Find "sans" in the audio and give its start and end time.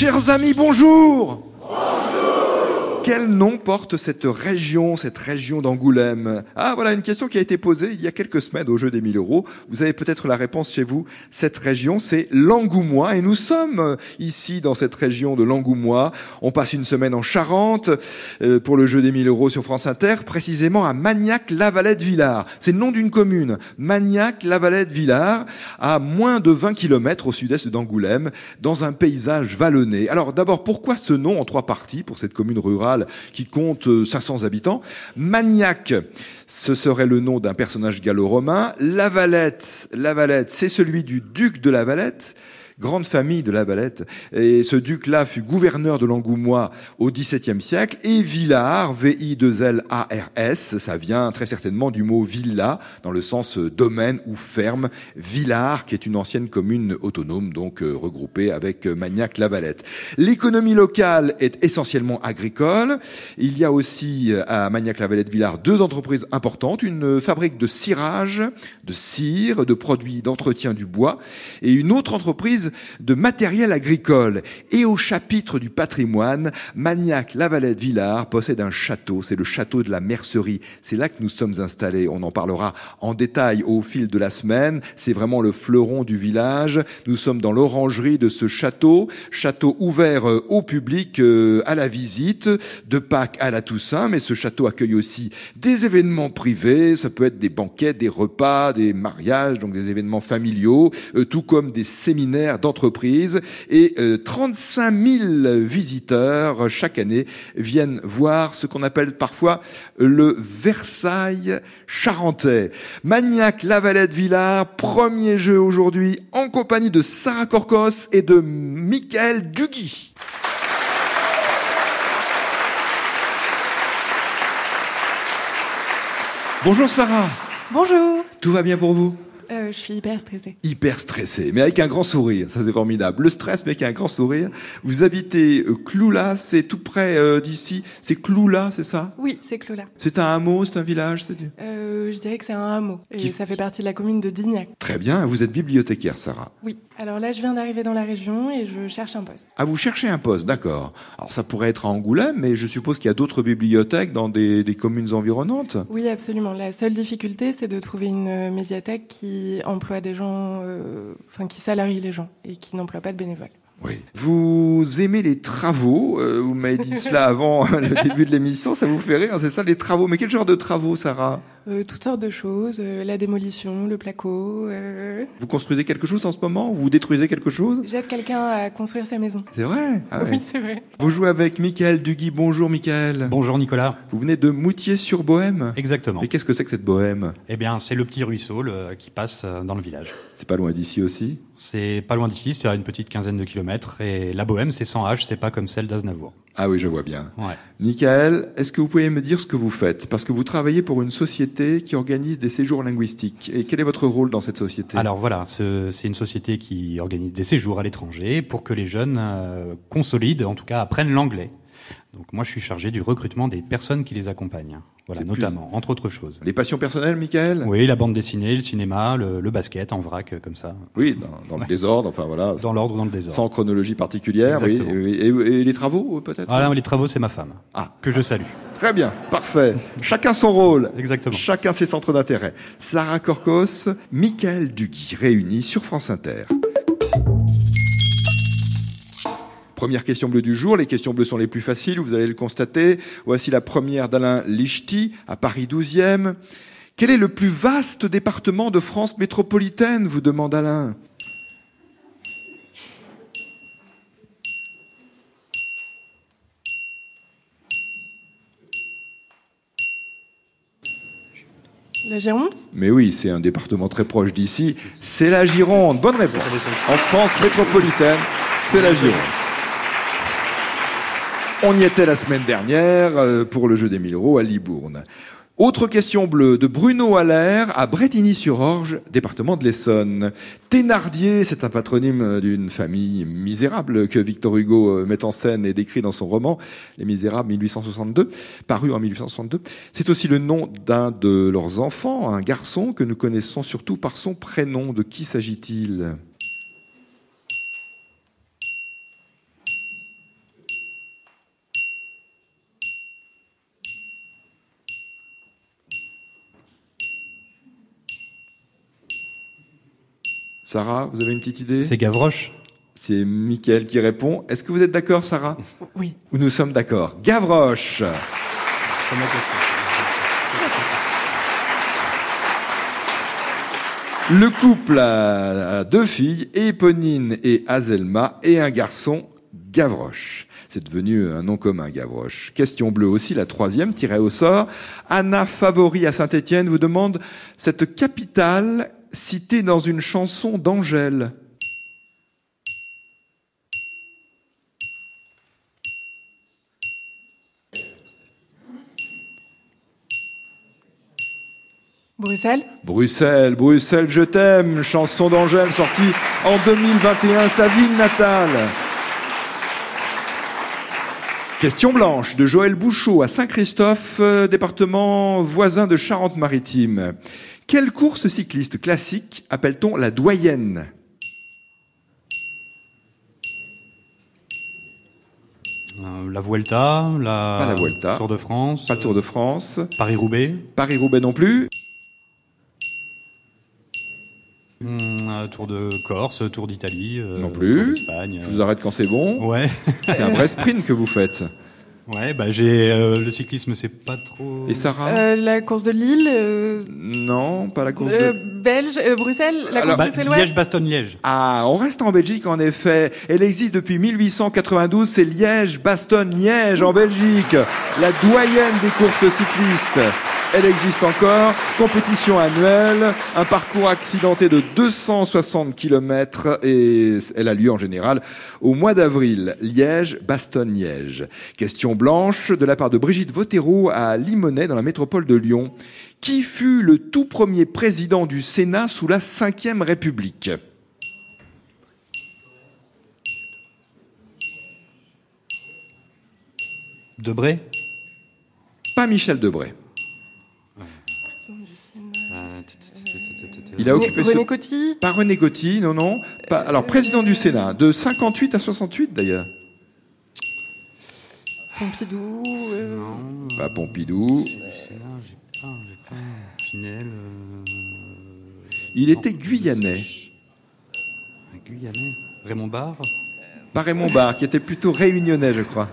194.84-195.04, 223.34-223.48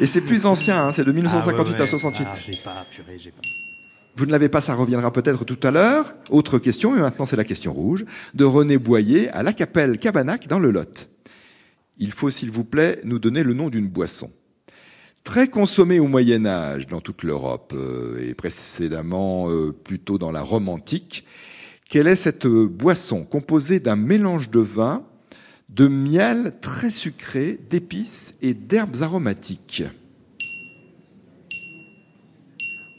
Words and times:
Et 0.00 0.06
c'est 0.06 0.20
plus 0.20 0.46
ancien, 0.46 0.86
hein, 0.86 0.92
c'est 0.92 1.04
de 1.04 1.12
1958 1.12 1.72
Ah, 1.72 1.74
ouais, 1.74 1.78
à 1.78 1.82
ouais. 1.82 1.86
68. 1.86 2.26
Ah, 2.28 2.36
j'ai 2.44 2.56
pas, 2.58 2.86
purée, 2.90 3.18
j'ai 3.18 3.30
pas. 3.30 3.42
Vous 4.16 4.26
ne 4.26 4.30
l'avez 4.30 4.48
pas, 4.48 4.60
ça 4.60 4.74
reviendra 4.74 5.12
peut-être 5.12 5.44
tout 5.44 5.58
à 5.66 5.70
l'heure. 5.70 6.14
Autre 6.30 6.58
question, 6.58 6.92
mais 6.92 7.00
maintenant 7.00 7.24
c'est 7.24 7.36
la 7.36 7.44
question 7.44 7.72
rouge, 7.72 8.04
de 8.34 8.44
René 8.44 8.78
Boyer 8.78 9.28
à 9.30 9.42
la 9.42 9.52
Capelle 9.52 9.98
Cabanac 9.98 10.46
dans 10.46 10.60
le 10.60 10.70
Lot. 10.70 11.08
Il 11.98 12.12
faut, 12.12 12.30
s'il 12.30 12.50
vous 12.50 12.64
plaît, 12.64 13.00
nous 13.04 13.18
donner 13.18 13.42
le 13.42 13.54
nom 13.54 13.68
d'une 13.68 13.88
boisson. 13.88 14.30
Très 15.24 15.48
consommée 15.48 16.00
au 16.00 16.06
Moyen 16.06 16.44
Âge 16.44 16.86
dans 16.86 17.00
toute 17.00 17.22
l'Europe 17.22 17.72
euh, 17.74 18.18
et 18.28 18.34
précédemment 18.34 19.50
euh, 19.50 19.72
plutôt 19.72 20.18
dans 20.18 20.30
la 20.30 20.42
Rome 20.42 20.68
antique, 20.68 21.24
quelle 21.88 22.06
est 22.06 22.16
cette 22.16 22.46
euh, 22.46 22.66
boisson 22.68 23.24
composée 23.24 23.80
d'un 23.80 23.96
mélange 23.96 24.50
de 24.50 24.60
vin, 24.60 25.04
de 25.70 25.88
miel 25.88 26.54
très 26.60 26.90
sucré, 26.90 27.58
d'épices 27.70 28.34
et 28.42 28.54
d'herbes 28.54 29.02
aromatiques? 29.02 29.84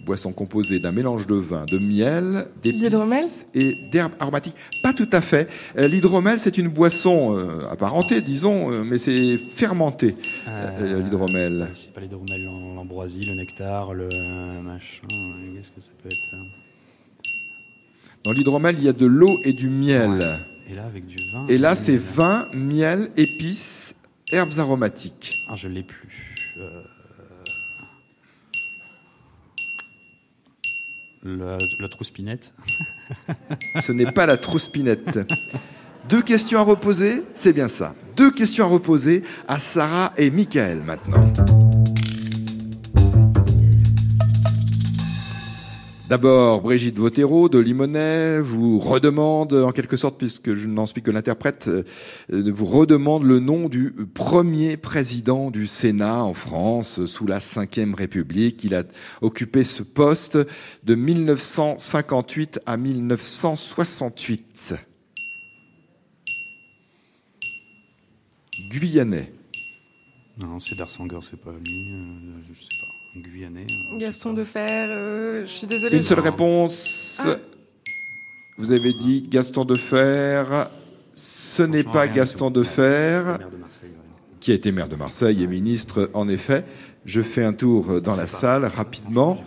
Boisson 0.06 0.32
composée 0.32 0.80
d'un 0.80 0.92
mélange 0.92 1.26
de 1.26 1.36
vin, 1.36 1.66
de 1.66 1.80
miel, 1.80 2.48
d'épices 2.64 3.46
et 3.56 3.76
d'herbes 3.92 4.14
aromatiques. 4.20 4.56
Pas 4.84 4.94
tout 4.94 5.10
à 5.12 5.22
fait. 5.22 5.50
Euh, 5.78 5.88
L'hydromel, 5.88 6.38
c'est 6.40 6.58
une 6.58 6.68
boisson 6.68 7.36
euh, 7.36 7.68
apparentée, 7.72 8.22
disons, 8.22 8.72
euh, 8.72 8.84
mais 8.84 9.00
c'est 9.00 9.38
fermenté. 9.38 10.16
Euh, 10.48 11.02
l'hydromel. 11.02 11.70
C'est 11.74 11.92
pas 11.94 12.02
l'hydromel, 12.02 12.44
l'am- 12.46 12.76
l'ambroisie, 12.76 13.22
le 13.22 13.34
nectar, 13.34 13.94
le 13.94 14.08
machin. 14.64 15.08
Qu'est-ce 15.56 15.72
que 15.72 15.82
ça 15.82 15.92
peut 16.02 16.10
être 16.10 16.32
ça? 16.32 16.38
Dans 18.24 18.32
l'hydromel, 18.32 18.76
il 18.78 18.84
y 18.84 18.90
a 18.90 18.94
de 18.94 19.06
l'eau 19.06 19.40
et 19.44 19.54
du 19.54 19.70
miel. 19.70 20.12
Ouais. 20.12 20.72
Et 20.72 20.76
là, 20.76 20.86
avec 20.86 21.06
du 21.06 21.18
vin. 21.32 21.46
Et 21.48 21.58
là, 21.58 21.76
c'est 21.76 21.98
vin, 21.98 22.48
miel, 22.54 23.12
épices, 23.18 23.96
herbes 24.32 24.58
aromatiques. 24.58 25.32
Ah, 25.50 25.56
je 25.56 25.68
l'ai 25.68 25.84
plus. 25.84 26.36
Euh, 26.60 26.82
La, 31.26 31.58
la. 31.80 31.90
Ce 33.82 33.92
n'est 33.92 34.12
pas 34.12 34.28
la 34.28 34.38
trouspinette. 34.38 35.20
Deux 36.08 36.22
questions 36.22 36.60
à 36.60 36.62
reposer, 36.62 37.24
c'est 37.34 37.52
bien 37.52 37.68
ça. 37.68 37.96
Deux 38.16 38.30
questions 38.30 38.66
à 38.66 38.68
reposer 38.68 39.24
à 39.48 39.58
Sarah 39.58 40.14
et 40.18 40.30
Michael 40.30 40.82
maintenant. 40.86 41.22
D'abord, 46.08 46.62
Brigitte 46.62 47.00
Votero 47.00 47.50
de 47.50 47.58
Limonest 47.58 48.46
vous 48.46 48.78
redemande, 48.78 49.54
en 49.54 49.72
quelque 49.72 49.98
sorte, 49.98 50.20
puisque 50.20 50.54
je 50.54 50.68
n'en 50.68 50.86
suis 50.86 51.02
que 51.02 51.10
l'interprète, 51.10 51.68
euh, 51.68 51.84
vous 52.30 52.68
redemande 52.68 53.24
le 53.24 53.40
nom 53.40 53.70
du 53.70 53.92
premier 54.14 54.78
président 54.78 55.50
du 55.50 55.66
Sénat 55.66 56.24
en 56.24 56.34
France 56.34 57.08
sous 57.08 57.26
la 57.26 57.40
Ve 57.40 57.96
République. 57.96 58.64
Il 58.64 58.76
a 58.76 58.84
occupé 59.22 59.64
ce 59.64 59.82
poste 59.82 60.38
de 60.84 60.94
1958 60.94 62.60
à 62.68 62.78
1968. 62.78 64.76
Guyanais. 68.70 69.34
Non, 70.40 70.60
c'est 70.60 70.76
Darsanger, 70.76 71.20
c'est 71.28 71.42
pas 71.42 71.52
lui. 71.66 71.94
euh, 71.94 72.42
je 72.48 72.62
sais 72.62 72.68
pas. 72.80 73.05
Guyanais. 73.16 73.68
je 73.94 73.98
Gaston 73.98 74.30
sais 74.30 74.36
pas. 74.36 74.40
de 74.42 74.46
Fer, 74.46 74.88
euh, 74.92 75.44
je 75.46 75.52
suis 75.52 75.68
désolée. 75.68 75.98
Une 75.98 76.04
seule 76.04 76.18
Non. 76.20 76.24
réponse. 76.24 77.22
Ah. 77.26 77.38
Vous 78.58 78.72
avez 78.72 78.94
dit 78.94 79.28
Gaston 79.30 79.66
de 79.66 79.76
Fer. 79.78 80.70
Ce 81.16 81.64
n'est 81.64 81.84
pas 81.84 82.08
Gaston 82.08 82.50
tout. 82.52 82.60
de 82.60 82.64
Fer, 82.64 83.24
C'était 83.26 83.40
maire 83.40 83.50
de 83.50 83.58
Marseille, 83.58 83.90
ouais. 83.90 84.38
qui 84.40 84.52
a 84.52 84.54
été 84.56 84.72
maire 84.72 84.88
de 84.90 84.96
Marseille 84.96 85.44
et 85.44 85.48
ministre, 85.48 86.10
en 86.14 86.28
effet. 86.28 86.66
Je 87.06 87.22
fais 87.22 87.44
un 87.44 87.54
tour 87.54 88.02
dans 88.02 88.16
la 88.16 88.28
salle 88.28 88.66
rapidement. 88.66 89.38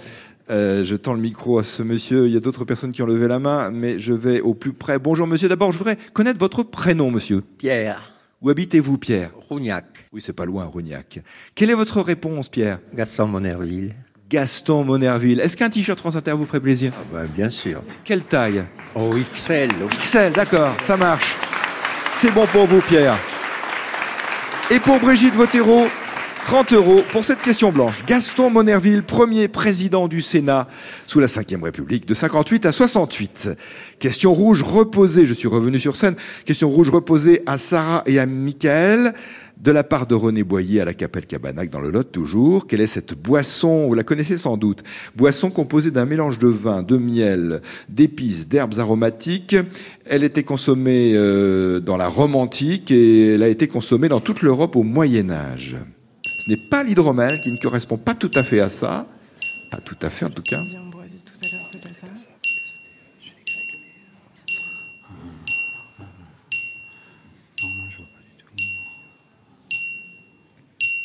Euh, 0.51 0.83
je 0.83 0.97
tends 0.97 1.13
le 1.13 1.21
micro 1.21 1.59
à 1.59 1.63
ce 1.63 1.83
monsieur. 1.83 2.27
Il 2.27 2.33
y 2.33 2.37
a 2.37 2.41
d'autres 2.41 2.65
personnes 2.65 2.93
qui 2.93 3.03
ont 3.03 3.07
levé 3.07 3.29
la 3.29 3.39
main, 3.39 3.71
mais 3.71 3.99
je 3.99 4.15
vais 4.15 4.41
au 4.41 4.55
plus 4.55 4.73
près. 4.73 4.99
Bonjour 4.99 5.27
monsieur. 5.27 5.49
D'abord, 5.49 5.73
je 5.73 5.79
voudrais 5.79 5.99
connaître 6.15 6.39
votre 6.39 6.63
prénom, 6.63 7.11
monsieur. 7.11 7.43
Pierre 7.59 8.15
Où 8.41 8.51
habitez-vous, 8.51 8.99
Pierre? 8.99 9.31
Rougnac, 9.49 9.85
Oui, 10.13 10.21
c'est 10.23 10.33
pas 10.33 10.45
loin, 10.45 10.65
Rougnac. 10.65 11.21
Quelle 11.55 11.71
est 11.71 11.75
votre 11.75 12.01
réponse, 12.01 12.49
Pierre? 12.49 12.79
Gaston 12.95 13.27
Monerville. 13.27 13.95
Gaston 14.31 14.85
Monerville. 14.85 15.41
Est-ce 15.41 15.57
qu'un 15.57 15.71
t-shirt 15.71 15.99
France 15.99 16.15
Inter 16.15 16.33
vous 16.33 16.47
ferait 16.47 16.61
plaisir? 16.61 16.93
Ah 16.97 17.05
bah, 17.13 17.23
Bien 17.35 17.51
sûr. 17.51 17.83
Quelle 18.05 18.23
taille? 18.23 18.63
Oh, 18.95 19.15
XL. 19.35 19.71
XL, 19.99 20.33
d'accord, 20.33 20.75
ça 20.85 20.97
marche. 20.97 21.35
C'est 22.15 22.31
bon 22.33 22.47
pour 22.47 22.67
vous, 22.67 22.81
Pierre. 22.83 23.17
Et 24.71 24.79
pour 24.79 25.01
Brigitte 25.01 25.35
Votero, 25.35 25.87
30 26.49 26.73
euros 26.73 27.03
pour 27.13 27.27
cette 27.27 27.43
question 27.43 27.71
blanche. 27.73 28.03
Gaston 28.07 28.49
Monerville, 28.49 29.03
premier 29.03 29.49
président 29.49 30.09
du 30.09 30.23
Sénat 30.23 30.67
sous 31.07 31.21
la 31.21 31.27
Ve 31.27 31.63
République, 31.63 32.07
de 32.07 32.15
58 32.15 32.65
à 32.65 32.73
68. 32.73 33.51
Question 33.99 34.33
rouge 34.33 34.63
reposée, 34.63 35.27
je 35.27 35.35
suis 35.35 35.47
revenu 35.47 35.79
sur 35.79 35.95
scène, 35.95 36.15
question 36.47 36.71
rouge 36.71 36.89
reposée 36.89 37.43
à 37.45 37.59
Sarah 37.59 38.03
et 38.07 38.19
à 38.19 38.25
Michael 38.25 39.13
de 39.61 39.71
la 39.71 39.85
part 39.85 40.07
de 40.07 40.15
René 40.15 40.43
Boyer 40.43 40.81
à 40.81 40.87
la 40.87 40.95
Capelle 40.95 41.27
Cabanac 41.27 41.69
dans 41.69 41.81
le 41.81 41.91
Lot 41.91 42.11
toujours. 42.11 42.67
Quelle 42.67 42.81
est 42.81 42.87
cette 42.87 43.13
boisson? 43.13 43.87
Vous 43.87 43.93
la 43.93 44.03
connaissez 44.03 44.39
sans 44.39 44.57
doute. 44.57 44.83
Boisson 45.17 45.51
composée 45.51 45.91
d'un 45.91 46.07
mélange 46.07 46.39
de 46.39 46.49
vin, 46.49 46.83
de 46.83 46.97
miel, 46.97 47.61
d'épices, 47.91 48.49
d'herbes 48.49 48.79
aromatiques. 48.79 49.55
Elle 50.07 50.25
était 50.25 50.45
consommée 50.45 51.13
euh, 51.15 51.79
dans 51.81 51.99
la 51.99 52.09
Rome 52.09 52.37
antique 52.37 52.91
et 52.91 53.35
elle 53.35 53.43
a 53.43 53.49
été 53.49 53.69
consommée 53.69 54.09
dans 54.09 54.21
toute 54.21 54.41
l'Europe 54.41 54.77
au 54.77 54.83
Moyen 54.83 55.29
Âge. 55.29 55.77
Ce 56.49 56.53
n'est 56.55 56.57
pas 56.57 56.83
l'hydromel 56.83 57.43
qui 57.43 57.53
ne 57.53 57.59
correspond 57.59 57.99
pas 57.99 58.15
tout 58.15 58.31
à 58.35 58.43
fait 58.43 58.61
à 58.61 58.71
ça. 58.71 59.05
Pas 59.71 59.83
tout 59.85 59.99
à 60.01 60.09
fait 60.09 60.25
en 60.25 60.31
tout 60.31 60.41
cas. 60.41 60.63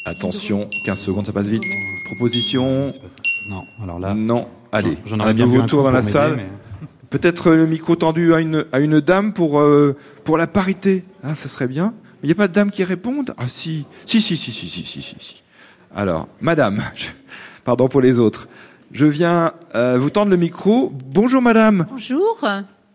Attention, 0.05 0.69
15 0.85 0.97
secondes, 1.01 1.25
ça 1.25 1.33
passe 1.33 1.47
vite. 1.47 1.63
Proposition 2.05 2.93
Non, 3.49 3.65
alors 3.83 3.99
là. 3.99 4.13
Non, 4.13 4.47
allez. 4.71 4.97
J'en 5.05 5.19
aurais 5.19 5.33
bien 5.33 5.45
vu 5.45 5.59
un 5.59 5.65
tour 5.65 5.83
dans 5.83 5.91
la 5.91 6.01
salle. 6.01 6.39
Peut-être 7.09 7.51
le 7.51 7.67
micro 7.67 7.97
tendu 7.97 8.33
à 8.33 8.39
une, 8.39 8.63
à 8.71 8.79
une 8.79 9.01
dame 9.01 9.33
pour, 9.33 9.59
euh, 9.59 9.97
pour 10.23 10.37
la 10.37 10.47
parité. 10.47 11.03
Ah, 11.21 11.35
ça 11.35 11.49
serait 11.49 11.67
bien. 11.67 11.93
Il 12.23 12.27
n'y 12.27 12.31
a 12.31 12.35
pas 12.35 12.47
de 12.47 12.53
dame 12.53 12.71
qui 12.71 12.85
réponde? 12.85 13.35
Ah, 13.37 13.49
si. 13.49 13.85
Si, 14.05 14.21
si, 14.21 14.37
si, 14.37 14.53
si, 14.53 14.69
si, 14.69 14.85
si, 14.85 15.01
si. 15.19 15.43
Alors, 15.93 16.29
madame, 16.39 16.81
pardon 17.65 17.89
pour 17.89 17.99
les 17.99 18.17
autres. 18.17 18.47
Je 18.93 19.05
viens 19.05 19.51
euh, 19.75 19.97
vous 19.99 20.09
tendre 20.09 20.31
le 20.31 20.37
micro. 20.37 20.93
Bonjour, 21.07 21.41
madame. 21.41 21.85
Bonjour. 21.89 22.47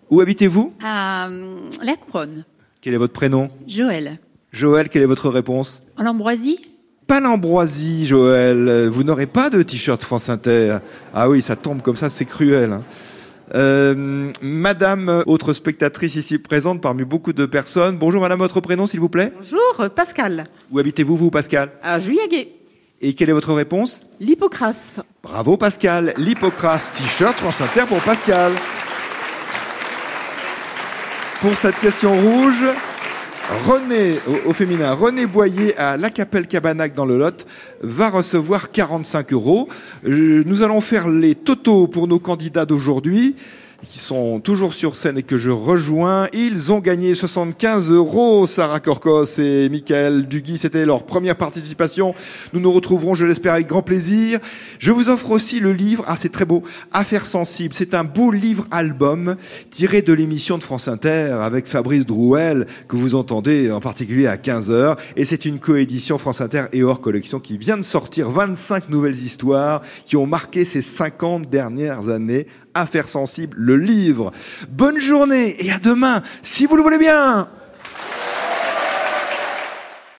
Où 0.08 0.20
habitez-vous? 0.22 0.72
À 0.82 1.28
euh, 1.28 1.58
La 1.82 1.96
Couronne. 1.96 2.46
Quel 2.80 2.94
est 2.94 2.98
votre 2.98 3.12
prénom? 3.12 3.50
Joël. 3.66 4.18
Joël, 4.50 4.88
quelle 4.88 5.02
est 5.02 5.06
votre 5.06 5.28
réponse? 5.28 5.82
En 5.98 6.06
Ambroisie 6.06 6.60
pas 7.06 7.20
l'ambroisie, 7.20 8.04
Joël. 8.04 8.88
Vous 8.92 9.02
n'aurez 9.02 9.24
pas 9.24 9.48
de 9.48 9.62
t-shirt 9.62 10.02
France 10.02 10.28
Inter. 10.28 10.76
Ah 11.14 11.30
oui, 11.30 11.40
ça 11.40 11.56
tombe 11.56 11.80
comme 11.80 11.96
ça, 11.96 12.10
c'est 12.10 12.26
cruel. 12.26 12.70
Hein. 12.70 12.82
Euh, 13.54 14.30
madame, 14.42 15.22
autre 15.26 15.52
spectatrice 15.52 16.16
ici 16.16 16.38
présente 16.38 16.80
parmi 16.80 17.04
beaucoup 17.04 17.32
de 17.32 17.46
personnes. 17.46 17.96
Bonjour 17.96 18.20
Madame, 18.20 18.38
votre 18.38 18.60
prénom 18.60 18.86
s'il 18.86 19.00
vous 19.00 19.08
plaît? 19.08 19.32
Bonjour, 19.36 19.90
Pascal. 19.94 20.44
Où 20.70 20.78
habitez-vous 20.78 21.16
vous, 21.16 21.30
Pascal? 21.30 21.70
À 21.82 21.98
Juillaguet. 21.98 22.48
Et 23.00 23.14
quelle 23.14 23.30
est 23.30 23.32
votre 23.32 23.54
réponse? 23.54 24.00
L'Hippocrase. 24.20 25.00
Bravo 25.22 25.56
Pascal, 25.56 26.12
l'Hippocrase. 26.16 26.92
T-shirt 26.92 27.38
France 27.38 27.60
Inter 27.60 27.84
pour 27.86 28.00
Pascal. 28.00 28.52
Pour 31.40 31.56
cette 31.56 31.78
question 31.78 32.20
rouge, 32.20 32.64
René, 33.48 34.16
au, 34.46 34.52
féminin, 34.52 34.92
René 34.92 35.24
Boyer 35.24 35.74
à 35.78 35.96
La 35.96 36.10
Capelle 36.10 36.46
Cabanac 36.46 36.94
dans 36.94 37.06
le 37.06 37.16
Lot 37.16 37.46
va 37.82 38.10
recevoir 38.10 38.70
45 38.70 39.32
euros. 39.32 39.70
Euh, 40.06 40.42
nous 40.44 40.62
allons 40.62 40.82
faire 40.82 41.08
les 41.08 41.34
totaux 41.34 41.86
pour 41.86 42.08
nos 42.08 42.18
candidats 42.18 42.66
d'aujourd'hui 42.66 43.36
qui 43.86 43.98
sont 43.98 44.40
toujours 44.40 44.74
sur 44.74 44.96
scène 44.96 45.18
et 45.18 45.22
que 45.22 45.38
je 45.38 45.50
rejoins. 45.50 46.26
Ils 46.32 46.72
ont 46.72 46.80
gagné 46.80 47.14
75 47.14 47.90
euros, 47.90 48.46
Sarah 48.46 48.80
Corcos 48.80 49.38
et 49.38 49.68
Michael 49.68 50.26
Duguy. 50.26 50.58
C'était 50.58 50.84
leur 50.84 51.04
première 51.04 51.36
participation. 51.36 52.14
Nous 52.52 52.60
nous 52.60 52.72
retrouverons, 52.72 53.14
je 53.14 53.24
l'espère, 53.24 53.54
avec 53.54 53.68
grand 53.68 53.82
plaisir. 53.82 54.40
Je 54.80 54.90
vous 54.90 55.08
offre 55.08 55.30
aussi 55.30 55.60
le 55.60 55.72
livre, 55.72 56.02
ah 56.08 56.16
c'est 56.16 56.28
très 56.28 56.44
beau, 56.44 56.64
Affaires 56.92 57.26
sensibles. 57.26 57.72
C'est 57.72 57.94
un 57.94 58.04
beau 58.04 58.32
livre-album 58.32 59.36
tiré 59.70 60.02
de 60.02 60.12
l'émission 60.12 60.58
de 60.58 60.62
France 60.64 60.88
Inter 60.88 61.38
avec 61.40 61.66
Fabrice 61.66 62.04
Drouel, 62.04 62.66
que 62.88 62.96
vous 62.96 63.14
entendez 63.14 63.70
en 63.70 63.80
particulier 63.80 64.26
à 64.26 64.36
15h. 64.36 64.96
Et 65.16 65.24
c'est 65.24 65.44
une 65.44 65.60
coédition 65.60 66.18
France 66.18 66.40
Inter 66.40 66.64
et 66.72 66.82
hors 66.82 67.00
collection 67.00 67.38
qui 67.38 67.56
vient 67.56 67.76
de 67.76 67.82
sortir 67.82 68.30
25 68.30 68.88
nouvelles 68.88 69.22
histoires 69.22 69.82
qui 70.04 70.16
ont 70.16 70.26
marqué 70.26 70.64
ces 70.64 70.82
50 70.82 71.48
dernières 71.48 72.08
années 72.08 72.46
Affaires 72.78 73.08
sensibles, 73.08 73.56
le 73.58 73.76
livre. 73.76 74.32
Bonne 74.68 74.98
journée 74.98 75.56
et 75.64 75.70
à 75.70 75.78
demain, 75.78 76.22
si 76.42 76.66
vous 76.66 76.76
le 76.76 76.82
voulez 76.82 76.98
bien. 76.98 77.48